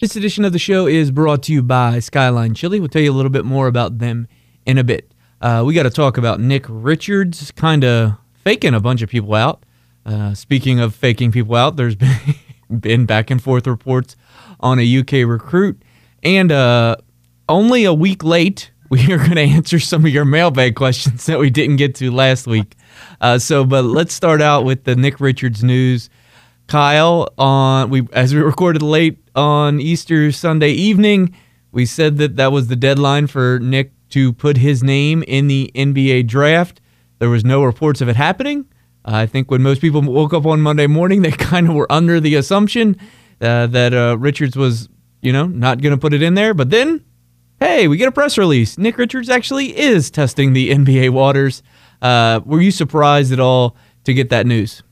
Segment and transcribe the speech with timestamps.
[0.00, 2.80] This edition of the show is brought to you by Skyline Chili.
[2.80, 4.28] We'll tell you a little bit more about them
[4.64, 5.12] in a bit.
[5.42, 9.34] Uh, we got to talk about Nick Richards kind of faking a bunch of people
[9.34, 9.62] out.
[10.06, 12.16] Uh, speaking of faking people out, there's been,
[12.80, 14.16] been back and forth reports
[14.60, 15.82] on a UK recruit.
[16.22, 16.96] And uh,
[17.46, 21.38] only a week late, we are going to answer some of your mailbag questions that
[21.38, 22.74] we didn't get to last week.
[23.20, 26.08] Uh, so, but let's start out with the Nick Richards news.
[26.70, 31.34] Kyle, on we as we recorded late on Easter Sunday evening,
[31.72, 35.72] we said that that was the deadline for Nick to put his name in the
[35.74, 36.80] NBA draft.
[37.18, 38.66] There was no reports of it happening.
[39.04, 42.20] I think when most people woke up on Monday morning, they kind of were under
[42.20, 42.96] the assumption
[43.40, 44.88] uh, that uh, Richards was,
[45.22, 46.54] you know, not going to put it in there.
[46.54, 47.04] But then,
[47.58, 48.78] hey, we get a press release.
[48.78, 51.64] Nick Richards actually is testing the NBA waters.
[52.00, 54.84] Uh, were you surprised at all to get that news?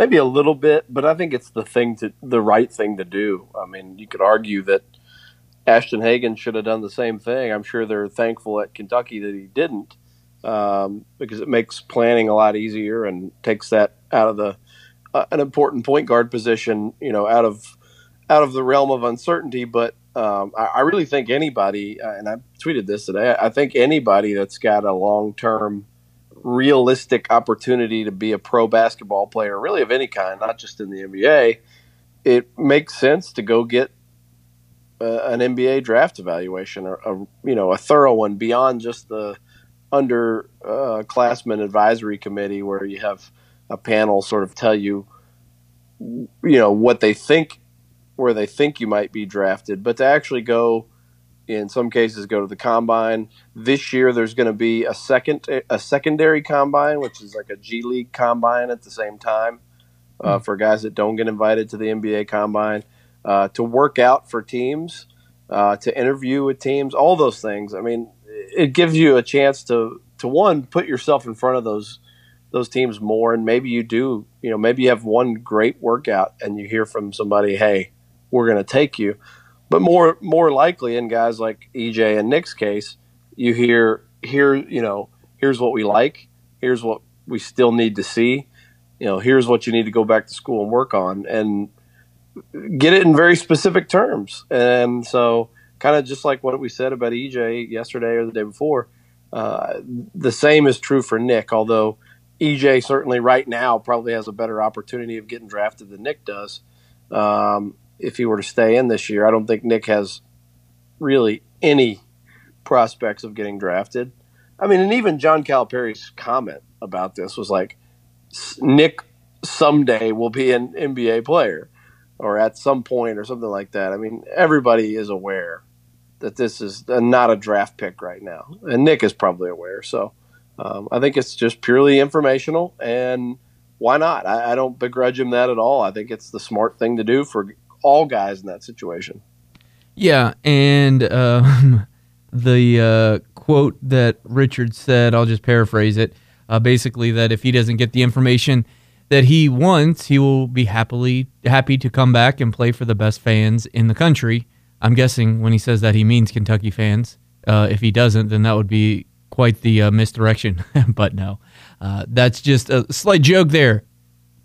[0.00, 3.04] Maybe a little bit, but I think it's the thing to the right thing to
[3.04, 3.48] do.
[3.54, 4.82] I mean, you could argue that
[5.66, 7.52] Ashton Hagans should have done the same thing.
[7.52, 9.96] I'm sure they're thankful at Kentucky that he didn't
[10.42, 14.56] um, because it makes planning a lot easier and takes that out of the
[15.12, 17.76] uh, an important point guard position, you know, out of
[18.30, 19.64] out of the realm of uncertainty.
[19.64, 23.76] But um, I, I, really think anybody, uh, and I tweeted this today, I think
[23.76, 25.84] anybody that's got a long term,
[26.42, 30.90] realistic opportunity to be a pro basketball player, really of any kind, not just in
[30.90, 31.58] the NBA,
[32.24, 33.90] it makes sense to go get
[35.00, 39.36] uh, an NBA draft evaluation, or a, you know, a thorough one beyond just the
[39.92, 43.30] under uh, classman advisory committee where you have
[43.70, 45.06] a panel sort of tell you
[46.00, 46.28] you
[46.58, 47.60] know what they think
[48.16, 49.82] where they think you might be drafted.
[49.82, 50.86] But to actually go
[51.56, 53.28] in some cases go to the combine.
[53.54, 57.56] This year there's going to be a second a secondary combine which is like a
[57.56, 59.60] g league combine at the same time
[60.20, 60.44] uh, mm.
[60.44, 62.84] for guys that don't get invited to the nba combine
[63.24, 65.06] uh, to work out for teams
[65.48, 67.74] uh, to interview with teams all those things.
[67.74, 68.10] I mean
[68.56, 71.98] it gives you a chance to to one put yourself in front of those
[72.52, 76.34] those teams more and maybe you do you know maybe you have one great workout
[76.40, 77.92] and you hear from somebody hey
[78.30, 79.16] we're going to take you
[79.70, 82.96] but more more likely in guys like EJ and Nick's case
[83.36, 85.08] you hear here you know
[85.38, 86.28] here's what we like
[86.60, 88.46] here's what we still need to see
[88.98, 91.70] you know here's what you need to go back to school and work on and
[92.78, 95.48] get it in very specific terms and so
[95.80, 98.88] kind of just like what we said about EJ yesterday or the day before.
[99.32, 99.80] Uh,
[100.14, 101.98] the same is true for Nick, although
[102.40, 106.60] EJ certainly right now probably has a better opportunity of getting drafted than Nick does.
[107.10, 110.20] Um, if he were to stay in this year, I don't think Nick has
[110.98, 112.00] really any
[112.64, 114.12] prospects of getting drafted.
[114.58, 117.76] I mean, and even John Calipari's comment about this was like,
[118.60, 119.00] Nick
[119.44, 121.70] someday will be an NBA player
[122.18, 123.92] or at some point or something like that.
[123.92, 125.62] I mean, everybody is aware
[126.18, 129.82] that this is not a draft pick right now, and Nick is probably aware.
[129.82, 130.12] So
[130.58, 133.38] um, I think it's just purely informational, and
[133.78, 134.26] why not?
[134.26, 135.80] I, I, don't begrudge him that at all.
[135.80, 139.22] I think it's the smart thing to do for all guys in that situation.
[139.94, 141.86] Yeah, and um,
[142.32, 146.14] the uh, quote that Richard said, I'll just paraphrase it.
[146.48, 148.66] Uh, basically, that if he doesn't get the information
[149.08, 152.94] that he wants, he will be happily happy to come back and play for the
[152.94, 154.46] best fans in the country.
[154.82, 157.18] I'm guessing when he says that he means Kentucky fans.
[157.46, 160.64] Uh, if he doesn't, then that would be quite the uh, misdirection.
[160.88, 161.38] but no,
[161.80, 163.84] uh, that's just a slight joke there.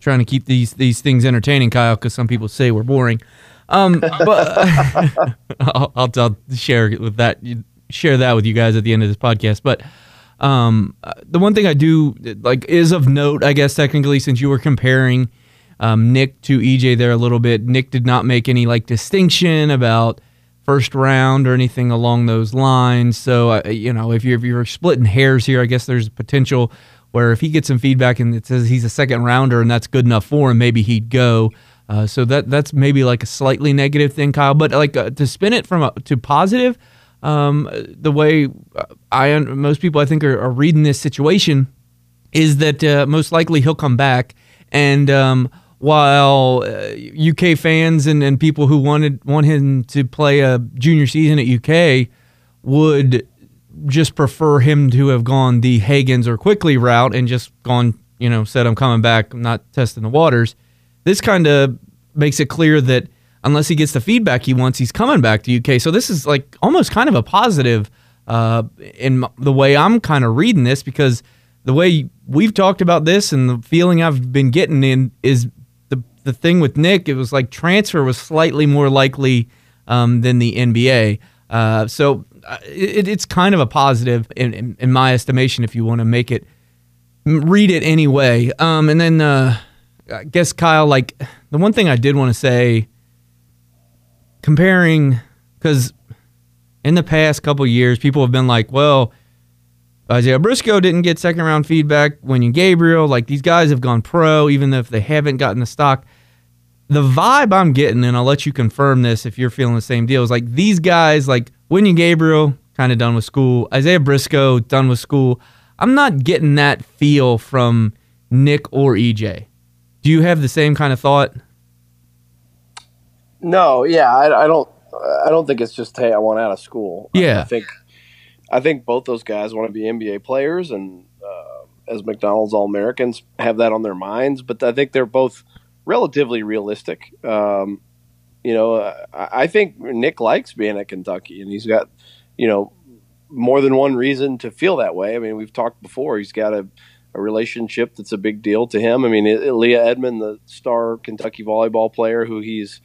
[0.06, 3.20] Trying to keep these these things entertaining, Kyle, because some people say we're boring.
[3.70, 4.16] Um, but
[5.60, 7.40] I'll, I'll, I'll, share with that
[7.90, 9.63] share that with you guys at the end of this podcast.
[9.63, 9.81] But
[10.40, 14.48] um, the one thing I do like is of note, I guess technically, since you
[14.48, 15.28] were comparing
[15.80, 17.63] um, Nick to EJ there a little bit.
[17.63, 20.22] Nick did not make any like distinction about
[20.66, 23.18] first round or anything along those lines.
[23.18, 26.72] So uh, you know, if you're if you're splitting hairs here, I guess there's potential
[27.15, 29.88] where if he gets some feedback and it says he's a second rounder and that's
[29.88, 31.50] good enough for him, maybe he'd go.
[31.88, 34.53] Uh, so that that's maybe like a slightly negative thing, Kyle.
[34.53, 36.77] But like uh, to spin it from a, to positive,
[37.23, 38.50] um, the way
[39.13, 41.67] I most people I think are, are reading this situation
[42.33, 44.35] is that uh, most likely he'll come back
[44.73, 45.09] and.
[45.09, 46.95] Um, while uh,
[47.29, 51.45] UK fans and, and people who wanted want him to play a junior season at
[51.45, 52.07] UK
[52.63, 53.27] would
[53.88, 58.30] just prefer him to have gone the Hagans or Quickley route and just gone, you
[58.30, 60.56] know, said, I'm coming back, I'm not testing the waters.
[61.04, 61.77] This kind of
[62.13, 63.07] makes it clear that
[63.44, 65.80] unless he gets the feedback he wants, he's coming back to UK.
[65.80, 67.89] So this is like almost kind of a positive
[68.27, 68.63] uh,
[68.95, 71.22] in the way I'm kind of reading this because
[71.63, 75.48] the way we've talked about this and the feeling I've been getting in is
[75.89, 77.07] the the thing with Nick.
[77.07, 79.50] It was like transfer was slightly more likely
[79.88, 81.19] um, than the NBA.
[81.50, 82.25] Uh, so
[82.65, 86.06] it, it's kind of a positive in, in, in my estimation if you want to
[86.06, 86.45] make it
[87.25, 88.51] read it anyway.
[88.59, 89.57] Um, and then uh,
[90.13, 91.18] I guess Kyle, like
[91.51, 92.88] the one thing I did want to say,
[94.42, 95.19] comparing
[95.57, 95.94] because
[96.83, 99.12] in the past couple years, people have been like, well.
[100.12, 102.21] Isaiah Briscoe didn't get second round feedback.
[102.21, 106.06] Wenyen Gabriel, like these guys have gone pro, even if they haven't gotten the stock.
[106.89, 110.06] The vibe I'm getting, and I'll let you confirm this if you're feeling the same
[110.06, 113.67] deal, is like these guys, like Wenyen Gabriel, kind of done with school.
[113.73, 115.39] Isaiah Briscoe, done with school.
[115.79, 117.94] I'm not getting that feel from
[118.29, 119.45] Nick or EJ.
[120.01, 121.33] Do you have the same kind of thought?
[123.41, 124.69] No, yeah, I, I don't.
[125.25, 127.09] I don't think it's just hey, I want out of school.
[127.13, 127.65] Yeah, I, I think
[128.51, 132.65] I think both those guys want to be NBA players, and uh, as McDonald's All
[132.65, 134.41] Americans have that on their minds.
[134.41, 135.44] But I think they're both
[135.85, 137.13] relatively realistic.
[137.23, 137.81] Um,
[138.45, 141.89] you know, uh, I think Nick likes being at Kentucky, and he's got
[142.38, 142.71] you know
[143.27, 145.15] more than one reason to feel that way.
[145.15, 146.19] I mean, we've talked before.
[146.19, 146.68] He's got a,
[147.15, 149.03] a relationship that's a big deal to him.
[149.03, 149.25] I mean,
[149.59, 152.81] Leah Edmond, the star Kentucky volleyball player, who he's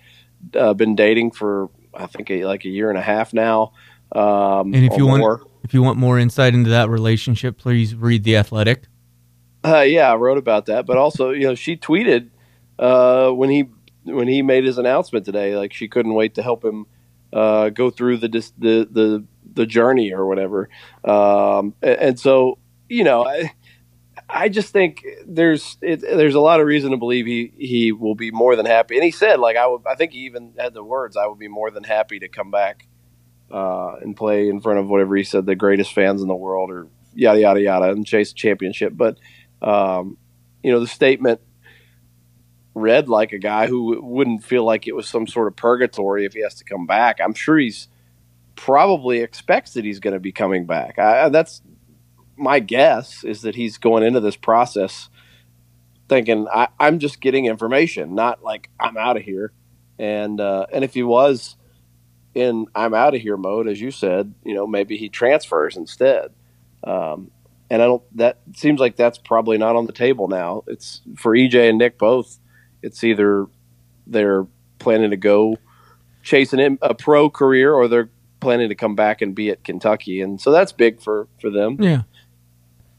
[0.55, 3.75] uh, been dating for I think a, like a year and a half now.
[4.13, 5.19] Um, and if you more.
[5.19, 8.85] want, if you want more insight into that relationship, please read the Athletic.
[9.63, 12.31] Uh, yeah, I wrote about that, but also, you know, she tweeted
[12.79, 13.69] uh, when he
[14.05, 16.87] when he made his announcement today, like she couldn't wait to help him
[17.33, 20.69] uh, go through the the the the journey or whatever.
[21.05, 22.59] Um, and, and, so,
[22.89, 23.53] you know, I,
[24.29, 28.15] I just think there's it, there's a lot of reason to believe he he will
[28.15, 28.97] be more than happy.
[28.97, 31.39] And he said, like I would, I think he even had the words, "I would
[31.39, 32.87] be more than happy to come back."
[33.51, 36.71] uh, and play in front of whatever he said the greatest fans in the world
[36.71, 38.93] or yada yada yada and chase a championship.
[38.95, 39.19] But
[39.61, 40.17] um,
[40.63, 41.41] you know the statement
[42.81, 46.33] read like a guy who wouldn't feel like it was some sort of purgatory if
[46.33, 47.21] he has to come back.
[47.21, 47.89] I'm sure he's
[48.57, 50.99] probably expects that he's going to be coming back.
[50.99, 51.63] I, that's
[52.37, 55.09] my guess is that he's going into this process
[56.11, 59.53] thinking I, am just getting information, not like I'm out of here.
[59.99, 61.57] And uh, and if he was
[62.35, 66.33] in I'm out of here mode, as you said, you know, maybe he transfers instead.
[66.83, 67.31] Um,
[67.71, 68.03] and I don't.
[68.17, 70.65] That seems like that's probably not on the table now.
[70.67, 72.40] It's for EJ and Nick both.
[72.83, 73.47] It's either
[74.07, 74.47] they're
[74.79, 75.57] planning to go
[76.23, 78.11] chasing a pro career, or they're
[78.41, 81.77] planning to come back and be at Kentucky, and so that's big for for them.
[81.81, 82.03] Yeah.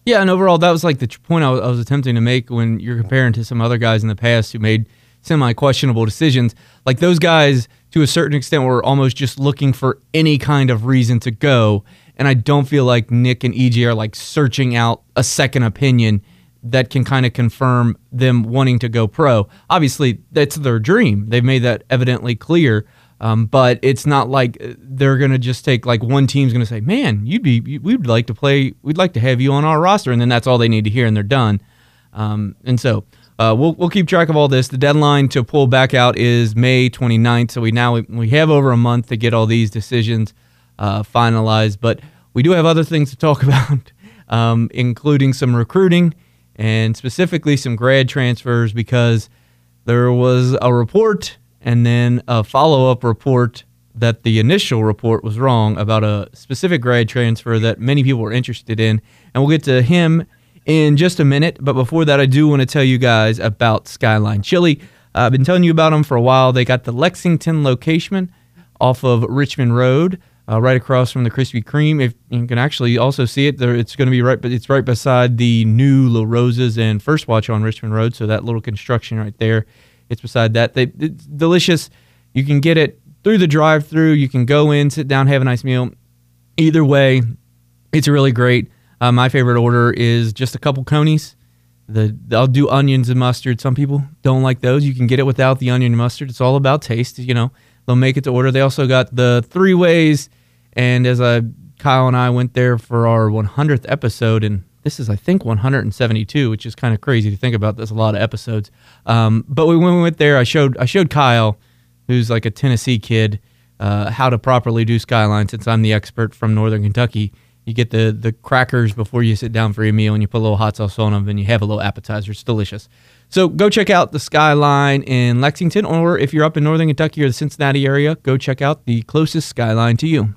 [0.03, 2.49] Yeah, and overall, that was like the point I was, I was attempting to make
[2.49, 4.87] when you're comparing to some other guys in the past who made
[5.21, 6.55] semi questionable decisions.
[6.85, 10.85] Like those guys, to a certain extent, were almost just looking for any kind of
[10.85, 11.83] reason to go.
[12.17, 16.23] And I don't feel like Nick and EJ are like searching out a second opinion
[16.63, 19.47] that can kind of confirm them wanting to go pro.
[19.69, 21.29] Obviously, that's their dream.
[21.29, 22.85] They've made that evidently clear.
[23.19, 27.23] Um, but it's not like they're gonna just take like one team's gonna say, "Man,
[27.23, 30.19] you'd be we'd like to play, we'd like to have you on our roster," and
[30.19, 31.61] then that's all they need to hear, and they're done.
[32.13, 33.05] Um, and so
[33.37, 34.67] uh, we'll, we'll keep track of all this.
[34.67, 38.71] The deadline to pull back out is May 29th, so we now we have over
[38.71, 40.33] a month to get all these decisions
[40.79, 41.77] uh, finalized.
[41.79, 42.01] But
[42.33, 43.91] we do have other things to talk about,
[44.29, 46.13] um, including some recruiting
[46.55, 49.29] and specifically some grad transfers because
[49.85, 55.37] there was a report and then a follow up report that the initial report was
[55.37, 59.01] wrong about a specific grad transfer that many people were interested in.
[59.33, 60.25] And we'll get to him
[60.65, 61.57] in just a minute.
[61.59, 64.79] But before that, I do want to tell you guys about Skyline Chili.
[65.13, 66.53] I've been telling you about them for a while.
[66.53, 68.31] They got the Lexington location
[68.79, 72.01] off of Richmond Road, uh, right across from the Krispy Kreme.
[72.01, 74.69] If you can actually also see it, there it's going to be right, but it's
[74.69, 78.15] right beside the new La Rosas and First Watch on Richmond Road.
[78.15, 79.65] So that little construction right there,
[80.09, 80.73] it's beside that.
[80.73, 81.89] They, it's delicious.
[82.33, 84.13] You can get it through the drive-through.
[84.13, 85.91] You can go in, sit down, have a nice meal.
[86.57, 87.21] Either way,
[87.93, 88.69] it's really great.
[88.99, 91.35] Uh, my favorite order is just a couple conies.
[91.87, 93.59] The I'll do onions and mustard.
[93.59, 94.85] Some people don't like those.
[94.85, 96.29] You can get it without the onion and mustard.
[96.29, 97.19] It's all about taste.
[97.19, 97.51] You know,
[97.85, 98.51] they'll make it to order.
[98.51, 100.29] They also got the three ways.
[100.73, 101.41] And as I
[101.79, 106.49] Kyle and I went there for our 100th episode, and this is I think 172,
[106.49, 107.75] which is kind of crazy to think about.
[107.75, 108.71] There's a lot of episodes.
[109.05, 111.57] Um, but when we went there, I showed I showed Kyle,
[112.07, 113.39] who's like a Tennessee kid,
[113.79, 115.47] uh, how to properly do skyline.
[115.47, 117.33] Since I'm the expert from Northern Kentucky,
[117.65, 120.39] you get the the crackers before you sit down for your meal, and you put
[120.39, 122.31] a little hot sauce on them, and you have a little appetizer.
[122.31, 122.87] It's delicious.
[123.31, 127.23] So go check out the Skyline in Lexington, or if you're up in Northern Kentucky
[127.23, 130.35] or the Cincinnati area, go check out the closest Skyline to you.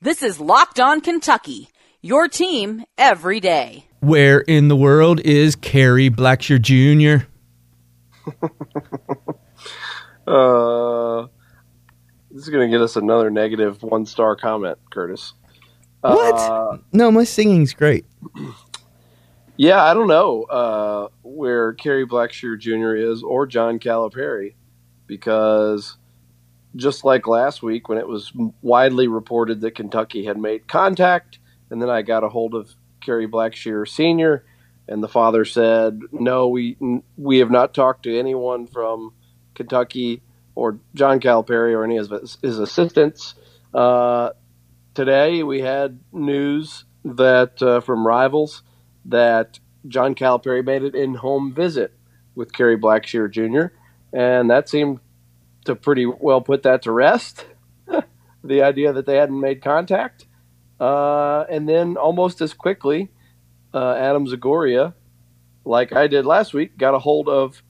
[0.00, 1.68] This is Locked On Kentucky,
[2.02, 3.86] your team every day.
[4.00, 7.26] Where in the world is Kerry Blackshear Jr.?
[10.26, 11.28] uh,
[12.32, 15.34] this is going to get us another negative one star comment, Curtis.
[16.00, 16.34] What?
[16.34, 18.06] Uh, no, my singing's great.
[19.56, 22.94] Yeah, I don't know uh, where Kerry Blackshear Jr.
[22.96, 24.54] is or John Calipari
[25.06, 25.96] because
[26.74, 28.32] just like last week when it was
[28.62, 31.38] widely reported that Kentucky had made contact,
[31.70, 34.44] and then I got a hold of Kerry Blackshear Sr.
[34.88, 36.76] and the father said, "No, we
[37.16, 39.12] we have not talked to anyone from
[39.54, 40.22] Kentucky
[40.56, 43.34] or John Calipari or any of his, his assistants."
[43.72, 44.30] Uh,
[44.94, 48.62] today we had news that uh, from rivals
[49.04, 51.92] that John Calipari made an in-home visit
[52.34, 53.74] with Kerry Blackshear Jr.,
[54.12, 55.00] and that seemed
[55.64, 57.46] to pretty well put that to rest.
[58.44, 60.26] the idea that they hadn't made contact,
[60.80, 63.10] uh, and then almost as quickly,
[63.72, 64.94] uh, Adam Zagoria,
[65.64, 67.62] like I did last week, got a hold of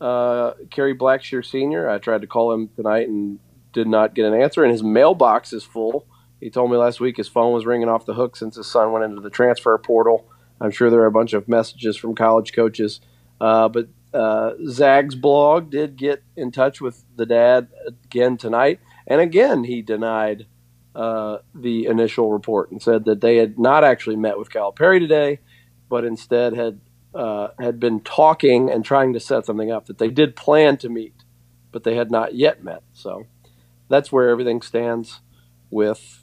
[0.00, 1.88] uh, Kerry Blackshear Sr.
[1.88, 3.38] I tried to call him tonight and
[3.72, 6.06] did not get an answer, and his mailbox is full.
[6.40, 8.90] He told me last week his phone was ringing off the hook since his son
[8.90, 10.28] went into the transfer portal.
[10.62, 13.00] I'm sure there are a bunch of messages from college coaches.
[13.40, 18.78] Uh, but uh, Zag's blog did get in touch with the dad again tonight.
[19.06, 20.46] And again, he denied
[20.94, 25.40] uh, the initial report and said that they had not actually met with Calipari today,
[25.88, 26.80] but instead had
[27.14, 29.86] uh, had been talking and trying to set something up.
[29.86, 31.14] That they did plan to meet,
[31.72, 32.82] but they had not yet met.
[32.92, 33.26] So
[33.88, 35.20] that's where everything stands
[35.70, 36.22] with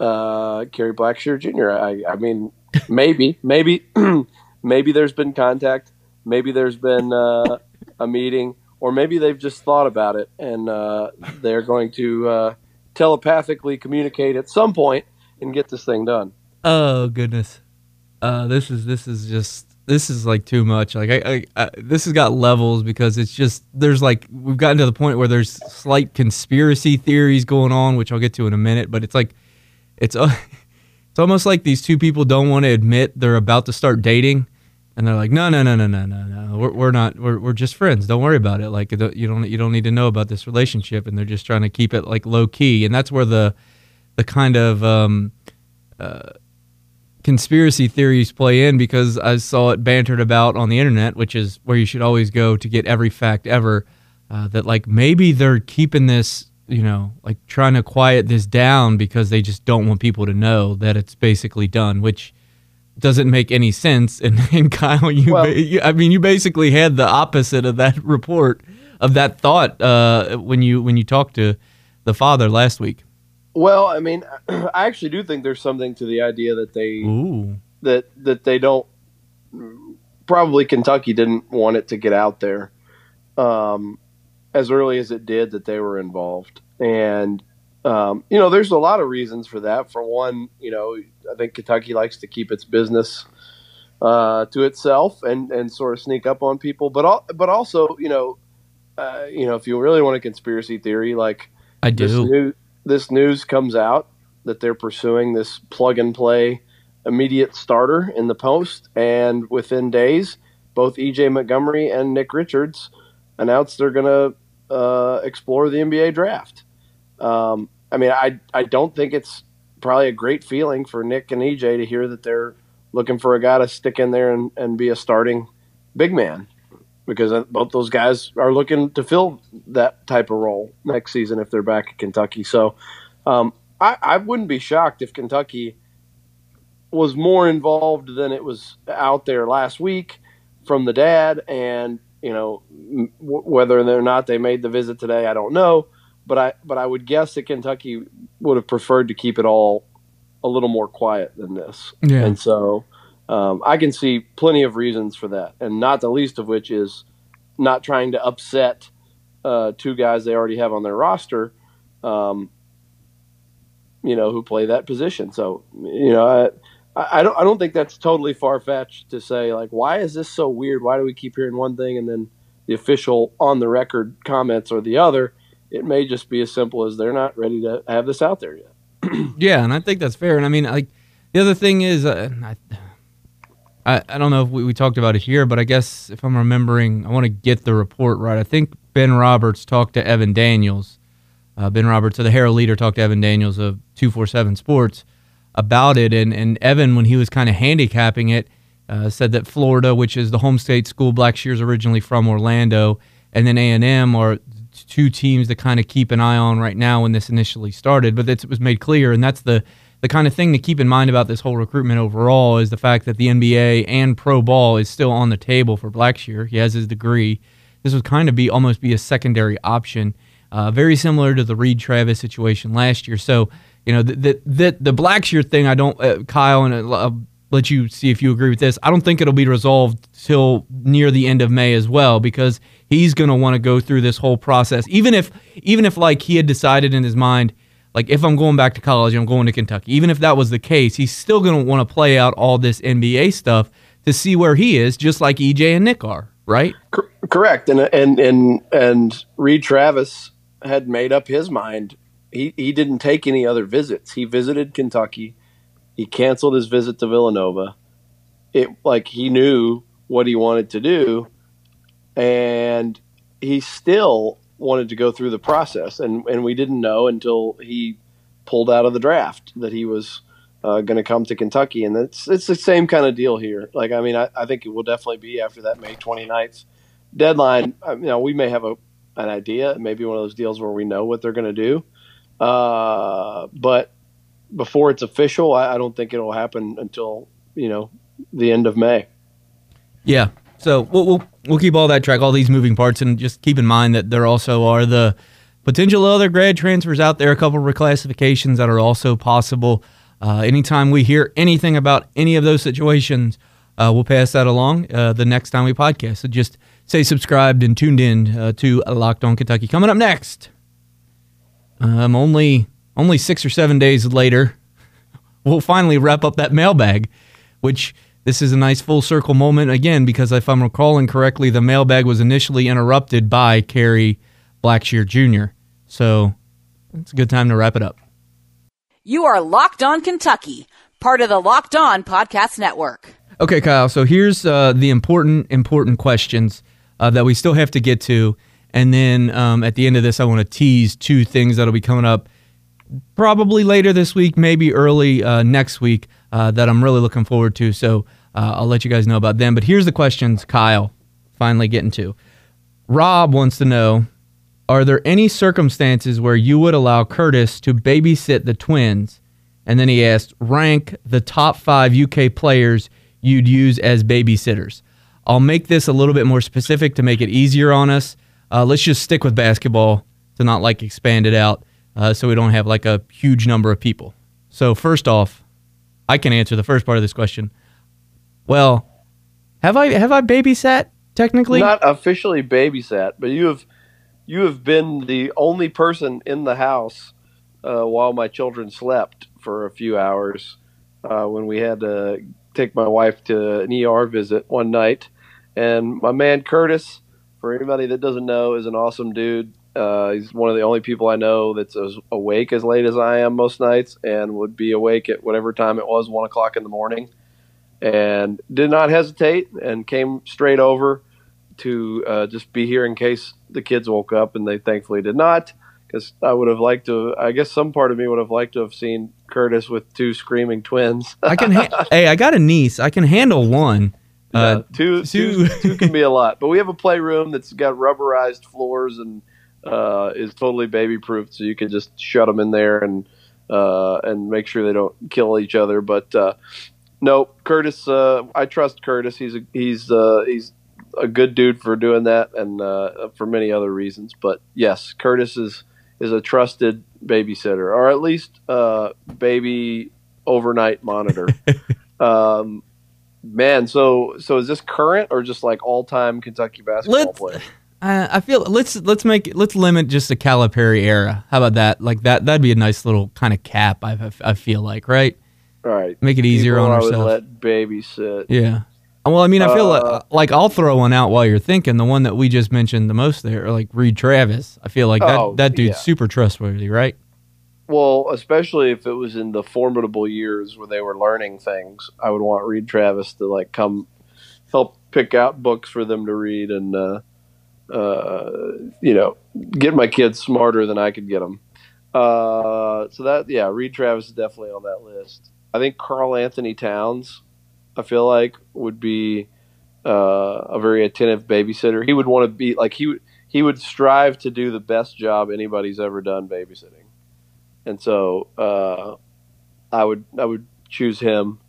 [0.00, 1.70] uh, Kerry Blackshear Jr.
[1.70, 2.52] I, I mean,
[2.88, 3.86] maybe, maybe,
[4.62, 5.92] maybe there's been contact.
[6.24, 7.58] Maybe there's been uh,
[8.00, 12.54] a meeting, or maybe they've just thought about it and uh, they're going to uh,
[12.94, 15.04] telepathically communicate at some point
[15.40, 16.32] and get this thing done.
[16.64, 17.60] Oh goodness,
[18.20, 20.94] uh, this is this is just this is like too much.
[20.94, 24.78] Like I, I, I, this has got levels because it's just there's like we've gotten
[24.78, 28.52] to the point where there's slight conspiracy theories going on, which I'll get to in
[28.52, 28.90] a minute.
[28.90, 29.34] But it's like
[29.96, 30.34] it's uh,
[31.16, 34.46] it's almost like these two people don't want to admit they're about to start dating,
[34.98, 37.54] and they're like, no, no, no, no, no, no, no, we're, we're not, we're, we're
[37.54, 38.06] just friends.
[38.06, 38.68] Don't worry about it.
[38.68, 41.62] Like you don't you don't need to know about this relationship, and they're just trying
[41.62, 43.54] to keep it like low key, and that's where the
[44.16, 45.32] the kind of um,
[45.98, 46.32] uh,
[47.24, 51.60] conspiracy theories play in because I saw it bantered about on the internet, which is
[51.64, 53.86] where you should always go to get every fact ever.
[54.30, 58.96] Uh, that like maybe they're keeping this you know, like trying to quiet this down
[58.96, 62.34] because they just don't want people to know that it's basically done, which
[62.98, 64.20] doesn't make any sense.
[64.26, 67.96] And, and Kyle, you, well, you, I mean, you basically had the opposite of that
[68.04, 68.62] report
[69.00, 71.54] of that thought uh, when you when you talked to
[72.04, 73.04] the father last week.
[73.54, 77.58] Well, I mean, I actually do think there's something to the idea that they Ooh.
[77.82, 78.86] that that they don't
[80.26, 82.72] probably Kentucky didn't want it to get out there.
[83.36, 83.98] Um,
[84.56, 86.62] as early as it did that they were involved.
[86.80, 87.42] And,
[87.84, 89.92] um, you know, there's a lot of reasons for that.
[89.92, 90.96] For one, you know,
[91.30, 93.26] I think Kentucky likes to keep its business
[94.00, 96.88] uh, to itself and, and sort of sneak up on people.
[96.88, 98.38] But, al- but also, you know,
[98.96, 101.50] uh, you know, if you really want a conspiracy theory, like
[101.82, 102.54] I do, this, new,
[102.86, 104.08] this news comes out
[104.46, 106.62] that they're pursuing this plug and play
[107.04, 110.38] immediate starter in the post, and within days,
[110.74, 112.90] both EJ Montgomery and Nick Richards
[113.38, 114.36] announced they're going to
[114.70, 116.64] uh, explore the NBA draft.
[117.18, 119.44] Um, I mean, I I don't think it's
[119.80, 122.54] probably a great feeling for Nick and EJ to hear that they're
[122.92, 125.46] looking for a guy to stick in there and, and be a starting
[125.94, 126.48] big man
[127.06, 131.50] because both those guys are looking to fill that type of role next season if
[131.50, 132.42] they're back at Kentucky.
[132.42, 132.74] So
[133.26, 135.76] um, I, I wouldn't be shocked if Kentucky
[136.90, 140.18] was more involved than it was out there last week
[140.66, 145.26] from the dad and you know, w- whether or not they made the visit today,
[145.26, 145.86] I don't know.
[146.26, 148.02] But I but I would guess that Kentucky
[148.40, 149.84] would have preferred to keep it all
[150.42, 151.92] a little more quiet than this.
[152.02, 152.24] Yeah.
[152.24, 152.84] And so
[153.28, 156.70] um, I can see plenty of reasons for that, and not the least of which
[156.70, 157.04] is
[157.58, 158.90] not trying to upset
[159.44, 161.52] uh, two guys they already have on their roster.
[162.02, 162.50] Um,
[164.06, 165.32] you know, who play that position.
[165.32, 166.50] So, you know, I,
[166.96, 170.28] I don't I don't think that's totally far fetched to say like why is this
[170.28, 170.82] so weird?
[170.82, 172.30] Why do we keep hearing one thing and then
[172.66, 175.34] the official on the record comments are the other?
[175.70, 178.56] it may just be as simple as they're not ready to have this out there
[178.56, 178.72] yet.
[179.38, 180.36] yeah, and I think that's fair.
[180.36, 180.88] And I mean, like
[181.32, 182.56] the other thing is, uh, I,
[183.84, 186.24] I, I don't know if we, we talked about it here, but I guess if
[186.24, 188.38] I'm remembering, I want to get the report right.
[188.38, 190.98] I think Ben Roberts talked to Evan Daniels.
[191.58, 195.04] Uh, ben Roberts, of the Herald leader, talked to Evan Daniels of 247 Sports
[195.56, 196.12] about it.
[196.12, 198.48] And, and Evan, when he was kind of handicapping it,
[198.88, 202.98] uh, said that Florida, which is the home state school, Blackshear's originally from Orlando,
[203.32, 204.38] and then A&M are
[204.86, 208.14] two teams to kind of keep an eye on right now when this initially started.
[208.14, 209.64] But it was made clear, and that's the
[210.02, 212.76] the kind of thing to keep in mind about this whole recruitment overall is the
[212.76, 216.46] fact that the NBA and pro ball is still on the table for Blackshear.
[216.48, 217.40] He has his degree.
[217.82, 220.14] This would kind of be almost be a secondary option,
[220.52, 223.16] uh, very similar to the Reid Travis situation last year.
[223.16, 223.48] So
[223.86, 225.66] you know the the the, Blackshear thing.
[225.66, 228.78] I don't, uh, Kyle, and uh, I'll let you see if you agree with this.
[228.82, 232.60] I don't think it'll be resolved till near the end of May as well because
[232.90, 234.84] he's going to want to go through this whole process.
[234.88, 237.54] Even if even if like he had decided in his mind
[237.96, 239.94] like if I'm going back to college, I'm going to Kentucky.
[239.94, 242.58] Even if that was the case, he's still going to want to play out all
[242.58, 243.70] this NBA stuff
[244.04, 246.74] to see where he is, just like EJ and Nick are, right?
[247.30, 247.70] Correct.
[247.70, 250.30] And and and and Reid Travis
[250.62, 251.96] had made up his mind.
[252.36, 254.12] He he didn't take any other visits.
[254.12, 255.34] He visited Kentucky.
[255.94, 257.74] He canceled his visit to Villanova.
[258.52, 261.28] It like he knew what he wanted to do,
[262.14, 263.00] and
[263.40, 267.98] he still wanted to go through the process, and and we didn't know until he
[268.44, 270.22] pulled out of the draft that he was
[270.62, 273.70] uh, going to come to Kentucky, and it's it's the same kind of deal here.
[273.74, 276.64] Like I mean, I, I think it will definitely be after that May 29th
[277.16, 277.74] deadline.
[277.86, 278.76] Uh, you know, we may have a
[279.16, 281.84] an idea, maybe one of those deals where we know what they're going to do,
[282.40, 283.92] uh, but
[284.54, 287.90] before it's official, I, I don't think it'll happen until you know
[288.32, 289.06] the end of May.
[290.04, 290.28] Yeah,
[290.58, 293.58] so we'll, we'll, we'll keep all that track, all these moving parts, and just keep
[293.58, 295.16] in mind that there also are the
[295.64, 299.82] potential other grad transfers out there, a couple reclassifications that are also possible.
[300.20, 303.38] Uh, anytime we hear anything about any of those situations,
[303.76, 306.18] uh, we'll pass that along uh, the next time we podcast.
[306.18, 309.68] So just stay subscribed and tuned in uh, to Locked On Kentucky.
[309.68, 310.48] Coming up next,
[311.80, 314.56] um, only only six or seven days later,
[315.44, 317.08] we'll finally wrap up that mailbag,
[317.60, 321.60] which this is a nice full circle moment again because if I'm recalling correctly, the
[321.60, 324.18] mailbag was initially interrupted by Kerry
[324.64, 325.52] Blackshear Jr.
[325.86, 326.34] So
[326.92, 327.98] it's a good time to wrap it up.
[329.04, 330.66] You are Locked On Kentucky,
[331.00, 333.14] part of the Locked On Podcast Network.
[333.40, 333.88] Okay, Kyle.
[333.88, 336.62] So here's uh, the important, important questions
[336.98, 338.36] uh, that we still have to get to.
[338.76, 341.72] And then um, at the end of this, I want to tease two things that'll
[341.72, 342.28] be coming up
[343.14, 347.54] probably later this week, maybe early uh, next week uh, that I'm really looking forward
[347.54, 347.72] to.
[347.72, 349.54] So uh, I'll let you guys know about them.
[349.54, 350.92] But here's the questions Kyle
[351.38, 352.14] finally getting to.
[352.86, 354.04] Rob wants to know
[354.68, 359.22] Are there any circumstances where you would allow Curtis to babysit the twins?
[359.64, 362.90] And then he asked, Rank the top five UK players
[363.22, 364.82] you'd use as babysitters.
[365.26, 368.18] I'll make this a little bit more specific to make it easier on us.
[368.50, 370.06] Uh, let's just stick with basketball
[370.36, 371.64] to not like expand it out
[371.96, 374.14] uh, so we don't have like a huge number of people.
[374.48, 375.42] So, first off,
[376.08, 377.50] I can answer the first part of this question.
[378.46, 378.88] Well,
[379.62, 381.60] have I have I babysat technically?
[381.60, 383.66] Not officially babysat, but you have
[384.26, 387.12] you have been the only person in the house
[387.64, 390.56] uh, while my children slept for a few hours
[391.04, 392.22] uh, when we had to
[392.54, 395.08] take my wife to an ER visit one night.
[395.54, 397.00] And my man Curtis,
[397.40, 399.52] for anybody that doesn't know, is an awesome dude.
[399.74, 402.96] Uh, he's one of the only people I know that's as awake as late as
[402.96, 406.56] I am most nights, and would be awake at whatever time it was, one o'clock
[406.56, 407.10] in the morning
[407.82, 411.02] and did not hesitate and came straight over
[411.58, 415.16] to uh, just be here in case the kids woke up, and they thankfully did
[415.16, 415.52] not.
[415.86, 418.54] Because I would have liked to, I guess some part of me would have liked
[418.54, 421.16] to have seen Curtis with two screaming twins.
[421.22, 422.80] I can, ha- hey, I got a niece.
[422.80, 423.94] I can handle one.
[424.36, 427.74] Uh, two, two, two can be a lot, but we have a playroom that's got
[427.74, 429.22] rubberized floors and
[429.64, 433.08] uh, is totally baby proof, so you can just shut them in there and
[433.50, 435.80] uh, and make sure they don't kill each other.
[435.80, 436.34] But uh,
[437.00, 437.86] no, Curtis.
[437.86, 439.16] Uh, I trust Curtis.
[439.16, 440.52] He's a, he's uh, he's
[440.98, 444.14] a good dude for doing that, and uh, for many other reasons.
[444.20, 445.64] But yes, Curtis is
[446.00, 449.92] is a trusted babysitter, or at least uh, baby
[450.26, 451.28] overnight monitor.
[452.00, 452.62] um,
[453.22, 457.40] man, so so is this current or just like all time Kentucky basketball let's, player?
[457.82, 461.24] Uh, I feel let's let's make let's limit just the Calipari era.
[461.30, 461.80] How about that?
[461.80, 463.84] Like that that'd be a nice little kind of cap.
[463.84, 465.16] I I feel like right.
[465.62, 466.00] Right.
[466.00, 467.06] Make it easier People on I ourselves.
[467.06, 468.26] Let babysit.
[468.28, 468.60] Yeah.
[469.04, 471.76] Well, I mean, I feel Uh, like, like I'll throw one out while you're thinking.
[471.76, 474.58] The one that we just mentioned the most there, like Reid Travis.
[474.62, 475.80] I feel like that Oh, that dude's yeah.
[475.80, 476.96] super trustworthy, right?
[477.68, 482.10] Well, especially if it was in the formidable years where they were learning things, I
[482.10, 483.88] would want Reid Travis to like come
[484.52, 487.00] help pick out books for them to read and uh,
[487.72, 488.30] uh,
[488.80, 489.16] you know
[489.50, 491.40] get my kids smarter than I could get them.
[491.92, 495.30] Uh, so that yeah, Reid Travis is definitely on that list.
[495.52, 497.22] I think Karl-Anthony Towns,
[497.76, 499.28] I feel like would be
[499.84, 501.84] uh, a very attentive babysitter.
[501.84, 505.30] He would want to be like he he would strive to do the best job
[505.32, 506.85] anybody's ever done babysitting
[507.66, 508.94] and so uh,
[509.72, 511.40] I would I would choose him.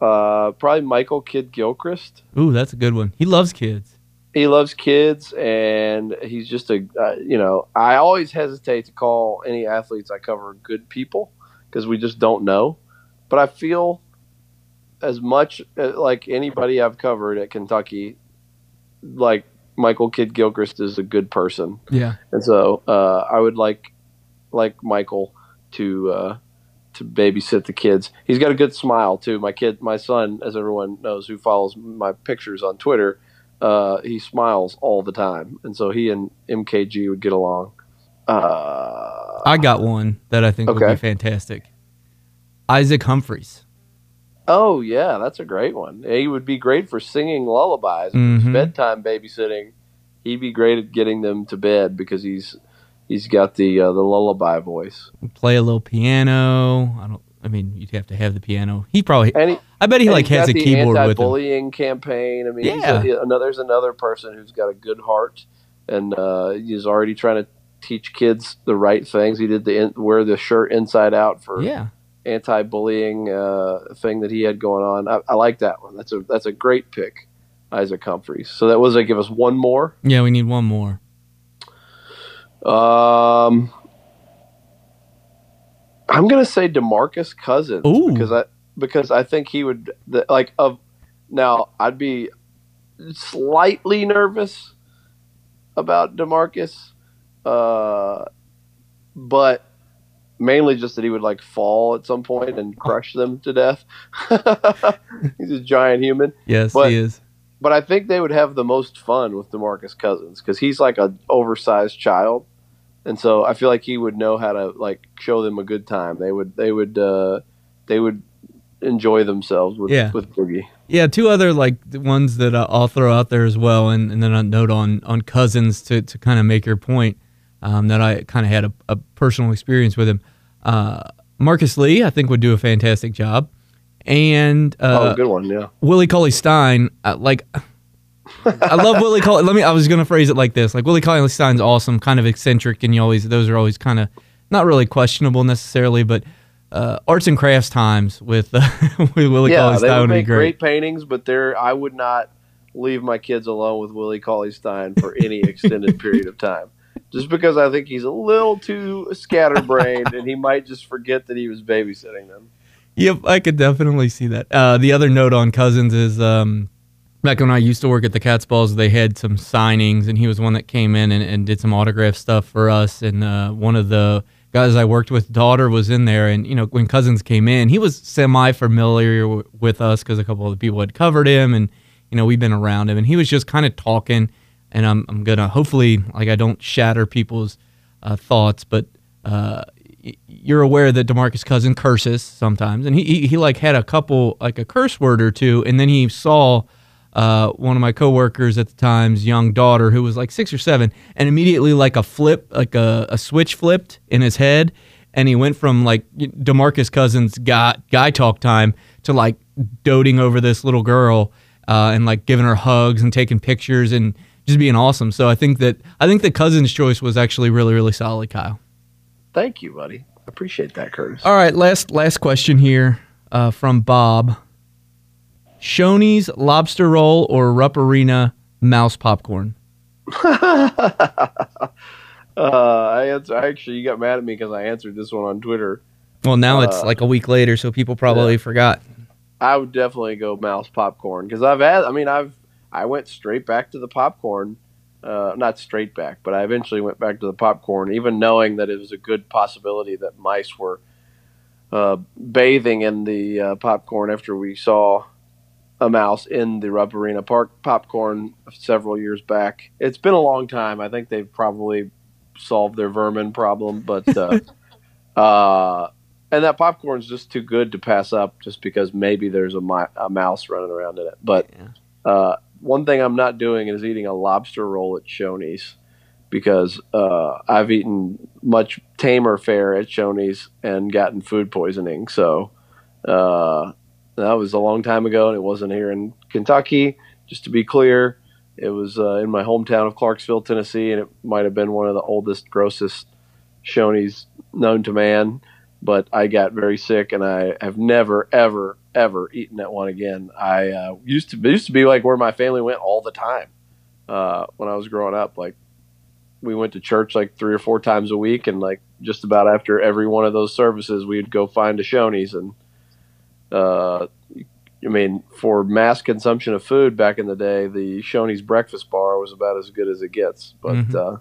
[0.00, 2.24] Uh, probably Michael Kidd-Gilchrist.
[2.36, 3.14] Ooh, that's a good one.
[3.16, 3.98] He loves kids.
[4.34, 7.68] He loves kids, and he's just a uh, you know.
[7.76, 11.30] I always hesitate to call any athletes I cover good people
[11.70, 12.78] because we just don't know.
[13.28, 14.00] But I feel
[15.02, 18.16] as much uh, like anybody I've covered at Kentucky,
[19.02, 19.44] like
[19.76, 21.80] Michael Kidd-Gilchrist is a good person.
[21.90, 22.14] Yeah.
[22.30, 23.92] And so uh, I would like
[24.50, 25.34] like Michael
[25.72, 26.36] to uh,
[26.94, 28.10] to babysit the kids.
[28.26, 29.38] He's got a good smile too.
[29.38, 33.18] My kid, my son, as everyone knows who follows my pictures on Twitter,
[33.60, 37.72] uh, he smiles all the time, and so he and MKG would get along.
[38.28, 41.64] Uh, I got one that I think would be fantastic.
[42.68, 43.64] Isaac Humphries.
[44.48, 46.04] oh yeah, that's a great one.
[46.06, 48.12] He would be great for singing lullabies.
[48.12, 48.52] Mhm.
[48.52, 49.72] bedtime babysitting.
[50.24, 52.56] He'd be great at getting them to bed because he's
[53.08, 55.10] he's got the uh, the lullaby voice.
[55.34, 56.96] Play a little piano.
[57.00, 57.22] I don't.
[57.44, 58.86] I mean, you'd have to have the piano.
[58.92, 59.32] He probably.
[59.34, 61.02] He, I bet he like has a keyboard with him.
[61.10, 62.46] anti-bullying campaign.
[62.46, 63.02] I mean, he's Yeah.
[63.02, 65.44] a, another, there's another person who's got a good heart,
[65.88, 67.48] and uh, he's already trying to
[67.80, 69.40] teach kids the right things.
[69.40, 71.88] He did the in, wear the shirt inside out for Yeah.
[72.24, 75.08] anti-bullying uh, thing that he had going on.
[75.08, 75.96] I, I like that one.
[75.96, 77.28] That's a that's a great pick,
[77.72, 78.50] Isaac Humphries.
[78.50, 79.96] So that was I give us one more.
[80.04, 80.22] Yeah.
[80.22, 81.00] We need one more.
[82.64, 83.72] Um,
[86.08, 88.12] I'm gonna say Demarcus Cousins Ooh.
[88.12, 88.44] because I
[88.78, 90.78] because I think he would the, like of
[91.30, 92.30] now I'd be
[93.12, 94.74] slightly nervous
[95.76, 96.90] about Demarcus,
[97.44, 98.26] uh,
[99.16, 99.64] but
[100.38, 103.84] mainly just that he would like fall at some point and crush them to death.
[105.38, 107.20] He's a giant human Yes, But- he is.
[107.60, 110.98] but I think they would have the most fun with Demarcus Cousins because he's like
[110.98, 112.44] an oversized child,
[113.04, 115.86] and so I feel like he would know how to like show them a good
[115.86, 116.18] time.
[116.18, 117.40] They would they would uh,
[117.86, 118.22] they would
[118.80, 120.10] enjoy themselves with Yeah.
[120.12, 120.66] with Boogie.
[120.88, 124.22] Yeah, two other like ones that uh, I'll throw out there as well, and, and
[124.22, 127.16] then a note on on Cousins to, to kind of make your point
[127.62, 130.20] um, that I kind of had a, a personal experience with him.
[130.64, 131.02] Uh,
[131.38, 133.48] Marcus Lee, I think, would do a fantastic job,
[134.04, 135.68] and uh, oh, good one, yeah.
[135.80, 137.46] Willie Cauley Stein, uh, like
[138.44, 139.44] I love Willie Cauley.
[139.44, 139.62] Let me.
[139.62, 142.82] I was gonna phrase it like this: like Willie Cauley Stein's awesome, kind of eccentric,
[142.82, 144.08] and you always those are always kind of
[144.50, 146.24] not really questionable necessarily, but
[146.72, 150.36] uh, arts and crafts times with uh, with Willie yeah, Stein would make great.
[150.36, 152.30] great paintings, but there I would not
[152.74, 156.70] leave my kids alone with Willie Cauley Stein for any extended period of time.
[157.10, 161.36] Just because I think he's a little too scatterbrained and he might just forget that
[161.36, 162.50] he was babysitting them.
[162.96, 164.46] Yep, I could definitely see that.
[164.50, 166.70] Uh, the other note on Cousins is um,
[167.22, 170.18] back when I used to work at the Cats' Pause, they had some signings, and
[170.18, 173.00] he was one that came in and, and did some autograph stuff for us.
[173.00, 176.28] And uh, one of the guys I worked with, daughter, was in there.
[176.28, 180.18] And you know, when Cousins came in, he was semi familiar w- with us because
[180.18, 181.70] a couple of the people had covered him, and
[182.10, 184.30] you know, we've been around him, and he was just kind of talking.
[184.72, 187.58] And I'm I'm gonna hopefully like I don't shatter people's
[188.02, 188.86] uh, thoughts, but.
[189.24, 189.62] Uh,
[190.26, 194.36] you're aware that Demarcus Cousin curses sometimes, and he, he he like had a couple
[194.40, 196.64] like a curse word or two, and then he saw
[197.12, 200.58] uh, one of my coworkers at the time's young daughter who was like six or
[200.58, 204.72] seven, and immediately like a flip, like a, a switch flipped in his head,
[205.14, 209.36] and he went from like Demarcus Cousins guy guy talk time to like
[209.84, 211.32] doting over this little girl
[211.68, 214.14] uh, and like giving her hugs and taking pictures and
[214.46, 215.12] just being awesome.
[215.12, 218.58] So I think that I think the Cousins choice was actually really really solid, Kyle.
[219.34, 220.04] Thank you, buddy.
[220.26, 221.22] Appreciate that, Curtis.
[221.24, 224.36] All right, last last question here uh, from Bob.
[225.62, 229.54] Shoney's lobster roll or Rupp Arena mouse popcorn?
[230.24, 231.68] uh,
[232.36, 233.36] I answer.
[233.36, 235.80] I actually, you got mad at me because I answered this one on Twitter.
[236.24, 238.38] Well, now it's Uh, like a week later, so people probably yeah.
[238.38, 238.82] forgot.
[239.40, 241.84] I would definitely go mouse popcorn because I've had.
[241.84, 242.34] I mean, I've
[242.72, 244.56] I went straight back to the popcorn.
[245.02, 248.68] Uh, not straight back, but I eventually went back to the popcorn, even knowing that
[248.68, 250.80] it was a good possibility that mice were
[251.72, 251.96] uh,
[252.30, 255.04] bathing in the uh, popcorn after we saw
[255.82, 259.70] a mouse in the Rupp Arena Park popcorn several years back.
[259.80, 260.80] It's been a long time.
[260.80, 261.90] I think they've probably
[262.38, 264.38] solved their vermin problem, but uh,
[265.20, 265.88] uh,
[266.30, 269.92] and that popcorn's just too good to pass up just because maybe there's a, mi-
[269.96, 271.14] a mouse running around in it.
[271.22, 272.10] But Yeah.
[272.10, 275.74] uh, one thing I'm not doing is eating a lobster roll at Shoney's
[276.30, 282.08] because uh, I've eaten much tamer fare at Shoney's and gotten food poisoning.
[282.08, 282.52] So
[283.06, 283.72] uh,
[284.16, 286.98] that was a long time ago, and it wasn't here in Kentucky.
[287.26, 288.18] Just to be clear,
[288.56, 291.88] it was uh, in my hometown of Clarksville, Tennessee, and it might have been one
[291.88, 293.06] of the oldest, grossest
[293.64, 295.40] Shoney's known to man.
[295.80, 300.30] But I got very sick, and I have never, ever, ever eaten at one again.
[300.38, 303.48] I uh, used to used to be like where my family went all the time
[304.08, 305.36] uh, when I was growing up.
[305.38, 305.56] Like
[306.40, 309.48] we went to church like three or four times a week, and like just about
[309.48, 312.34] after every one of those services, we'd go find a Shoney's.
[312.34, 312.54] And
[313.52, 314.06] uh,
[314.84, 319.18] I mean, for mass consumption of food back in the day, the Shoney's breakfast bar
[319.18, 320.54] was about as good as it gets.
[320.60, 320.94] But Mhm.
[320.94, 321.16] uh,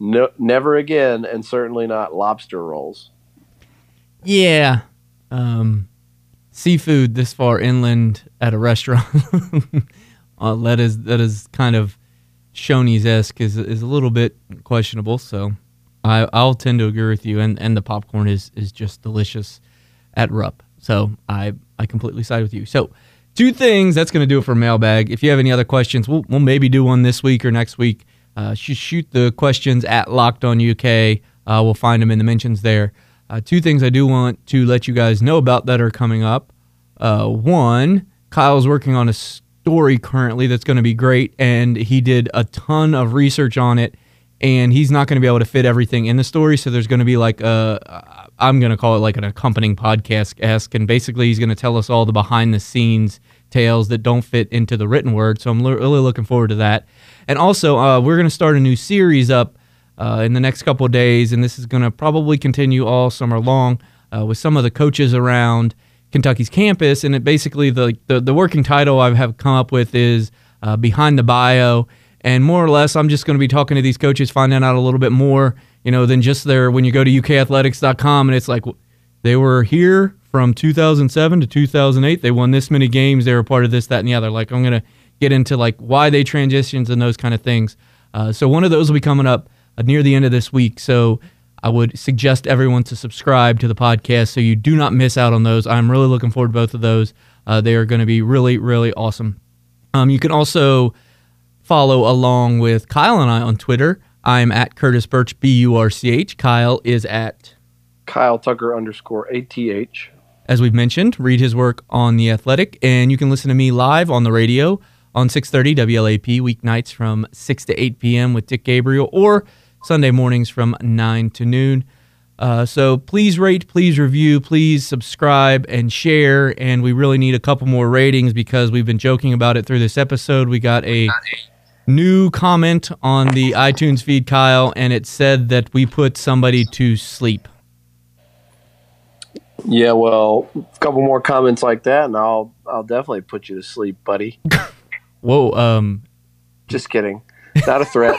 [0.00, 3.10] no, never again, and certainly not lobster rolls.
[4.24, 4.80] Yeah.
[5.30, 5.88] Um,
[6.50, 9.06] seafood this far inland at a restaurant.
[10.38, 11.96] uh, that is that is kind of
[12.54, 15.18] Shoney's esque is is a little bit questionable.
[15.18, 15.52] So
[16.02, 17.38] I I'll tend to agree with you.
[17.40, 19.60] And and the popcorn is is just delicious
[20.14, 20.62] at Rupp.
[20.88, 22.64] So I I completely side with you.
[22.64, 22.88] So
[23.34, 23.94] two things.
[23.94, 25.10] That's going to do it for mailbag.
[25.10, 27.76] If you have any other questions, we'll we'll maybe do one this week or next
[27.76, 28.06] week.
[28.34, 31.18] Uh, sh- shoot the questions at Locked On UK.
[31.46, 32.94] Uh, we'll find them in the mentions there.
[33.28, 36.22] Uh, two things I do want to let you guys know about that are coming
[36.22, 36.54] up.
[36.98, 42.00] Uh, one, Kyle's working on a story currently that's going to be great, and he
[42.00, 43.94] did a ton of research on it,
[44.40, 46.56] and he's not going to be able to fit everything in the story.
[46.56, 49.76] So there's going to be like a, I'm going to call it like an accompanying
[49.76, 53.20] podcast esque, and basically he's going to tell us all the behind the scenes
[53.50, 55.40] tales that don't fit into the written word.
[55.40, 56.86] So I'm li- really looking forward to that.
[57.26, 59.56] And also, uh, we're going to start a new series up
[59.96, 63.40] uh, in the next couple days, and this is going to probably continue all summer
[63.40, 63.80] long
[64.16, 65.74] uh, with some of the coaches around
[66.12, 67.04] Kentucky's campus.
[67.04, 70.30] And it basically the the, the working title I have come up with is
[70.62, 71.88] uh, behind the bio,
[72.20, 74.74] and more or less, I'm just going to be talking to these coaches, finding out
[74.74, 75.54] a little bit more,
[75.88, 78.62] you know, than just their when you go to ukathletics.com and it's like
[79.22, 82.20] they were here from 2007 to 2008.
[82.20, 83.24] They won this many games.
[83.24, 84.28] They were part of this, that, and the other.
[84.28, 84.82] Like I'm to
[85.18, 87.78] get into like why they transitions and those kind of things.
[88.12, 89.48] Uh, so one of those will be coming up
[89.78, 90.78] uh, near the end of this week.
[90.78, 91.20] So
[91.62, 95.32] I would suggest everyone to subscribe to the podcast so you do not miss out
[95.32, 95.66] on those.
[95.66, 97.14] I'm really looking forward to both of those.
[97.46, 99.40] Uh, they are going to be really, really awesome.
[99.94, 100.92] Um, you can also
[101.62, 104.02] follow along with Kyle and I on Twitter.
[104.28, 106.36] I'm at Curtis Birch, B U R C H.
[106.36, 107.54] Kyle is at
[108.04, 110.10] Kyle Tucker underscore ATH.
[110.44, 113.70] as we've mentioned, read his work on The Athletic, and you can listen to me
[113.70, 114.80] live on the radio
[115.14, 118.34] on 6:30 WLAP weeknights from 6 to 8 p.m.
[118.34, 119.46] with Dick Gabriel, or
[119.82, 121.84] Sunday mornings from 9 to noon.
[122.38, 126.54] Uh, so please rate, please review, please subscribe and share.
[126.60, 129.78] And we really need a couple more ratings because we've been joking about it through
[129.78, 130.50] this episode.
[130.50, 131.08] We got a
[131.88, 136.96] new comment on the iTunes feed, Kyle, and it said that we put somebody to
[136.96, 137.48] sleep.
[139.64, 143.62] Yeah, well, a couple more comments like that, and I'll I'll definitely put you to
[143.62, 144.38] sleep, buddy.
[145.20, 146.04] Whoa, um,
[146.68, 147.22] Just kidding,
[147.66, 148.16] not a threat.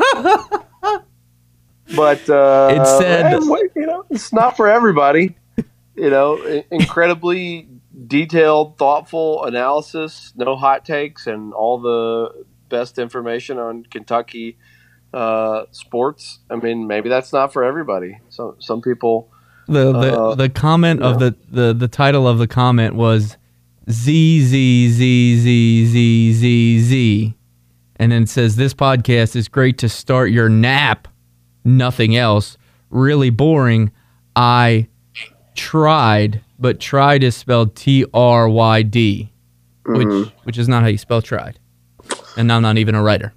[1.95, 5.37] but uh, It said- wait, you know, it's not for everybody.
[5.95, 7.67] You know, incredibly
[8.07, 14.57] detailed, thoughtful analysis, no hot takes, and all the best information on Kentucky
[15.13, 16.39] uh, sports.
[16.49, 18.19] I mean, maybe that's not for everybody.
[18.29, 19.29] So some people.
[19.67, 23.37] the the, Uh, the comment of the, the the title of the comment was
[23.89, 27.33] Z Z Z Z Z Z Z,
[27.95, 31.07] and then it says this podcast is great to start your nap.
[31.65, 32.57] Nothing else.
[32.91, 33.91] Really boring.
[34.35, 34.87] I
[35.55, 39.31] tried, but tried is spelled T R Y D,
[39.85, 40.31] which Mhm.
[40.43, 41.59] which is not how you spell tried.
[42.39, 43.33] And I'm not even a writer.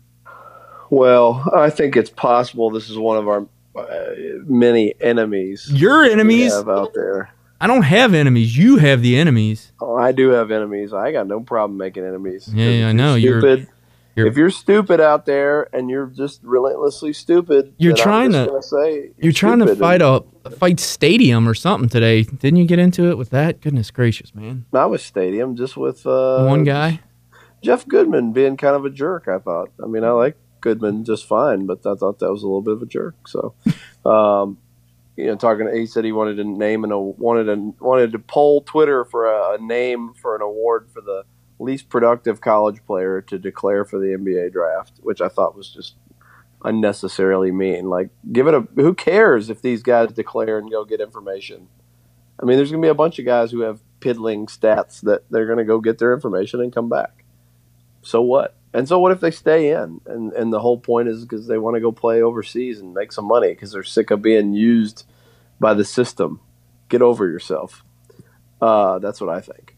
[0.88, 4.10] Well, I think it's possible this is one of our uh,
[4.46, 5.68] many enemies.
[5.72, 6.52] Your enemies.
[6.52, 7.30] out there.
[7.60, 8.56] I don't have enemies.
[8.56, 9.72] You have the enemies.
[9.80, 10.92] Oh, I do have enemies.
[10.92, 12.48] I got no problem making enemies.
[12.54, 13.14] Yeah, yeah, I you're know.
[13.16, 13.68] You're- Stupid.
[14.14, 19.10] you're- if you're stupid out there and you're just relentlessly stupid, You're trying to- say
[19.18, 20.22] You're trying to fight a
[20.58, 22.22] fight stadium or something today.
[22.22, 23.60] Didn't you get into it with that?
[23.62, 24.66] Goodness gracious, man.
[24.72, 27.00] Not with Stadium, just with uh, One guy.
[27.62, 29.28] Jeff Goodman being kind of a jerk.
[29.28, 29.70] I thought.
[29.82, 32.74] I mean, I like Goodman just fine, but I thought that was a little bit
[32.74, 33.28] of a jerk.
[33.28, 33.54] So,
[34.04, 34.58] um,
[35.16, 35.72] you know, talking.
[35.74, 39.54] He said he wanted to name and wanted to wanted to poll Twitter for a,
[39.54, 41.24] a name for an award for the
[41.58, 45.94] least productive college player to declare for the NBA draft, which I thought was just
[46.64, 47.88] unnecessarily mean.
[47.88, 51.68] Like, give it a who cares if these guys declare and go get information?
[52.40, 55.22] I mean, there's going to be a bunch of guys who have piddling stats that
[55.30, 57.21] they're going to go get their information and come back.
[58.02, 58.54] So what?
[58.74, 60.00] And so what if they stay in?
[60.06, 63.12] And and the whole point is because they want to go play overseas and make
[63.12, 65.04] some money because they're sick of being used
[65.60, 66.40] by the system.
[66.88, 67.84] Get over yourself.
[68.60, 69.76] Uh, that's what I think.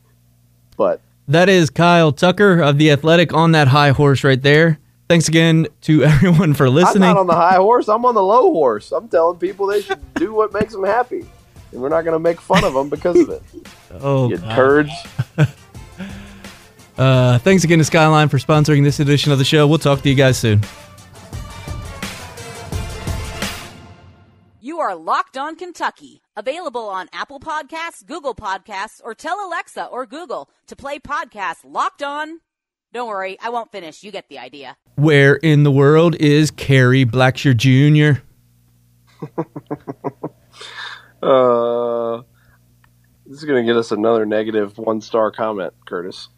[0.77, 4.79] But that is Kyle Tucker of the Athletic on that high horse right there.
[5.09, 7.09] Thanks again to everyone for listening.
[7.09, 7.89] I'm not on the high horse.
[7.89, 8.93] I'm on the low horse.
[8.93, 11.25] I'm telling people they should do what makes them happy,
[11.73, 13.43] and we're not going to make fun of them because of it.
[14.01, 14.55] oh, you God.
[14.55, 14.93] turds.
[16.97, 19.67] Uh, thanks again to Skyline for sponsoring this edition of the show.
[19.67, 20.63] We'll talk to you guys soon.
[24.61, 30.07] You are Locked On Kentucky, available on Apple Podcasts, Google Podcasts, or tell Alexa or
[30.07, 32.41] Google to play podcast Locked On.
[32.93, 34.03] Don't worry, I won't finish.
[34.05, 34.77] You get the idea.
[34.95, 38.21] Where in the world is Kerry Blackshear Jr.?
[41.23, 42.23] uh,
[43.27, 46.29] this is going to get us another negative one star comment, Curtis.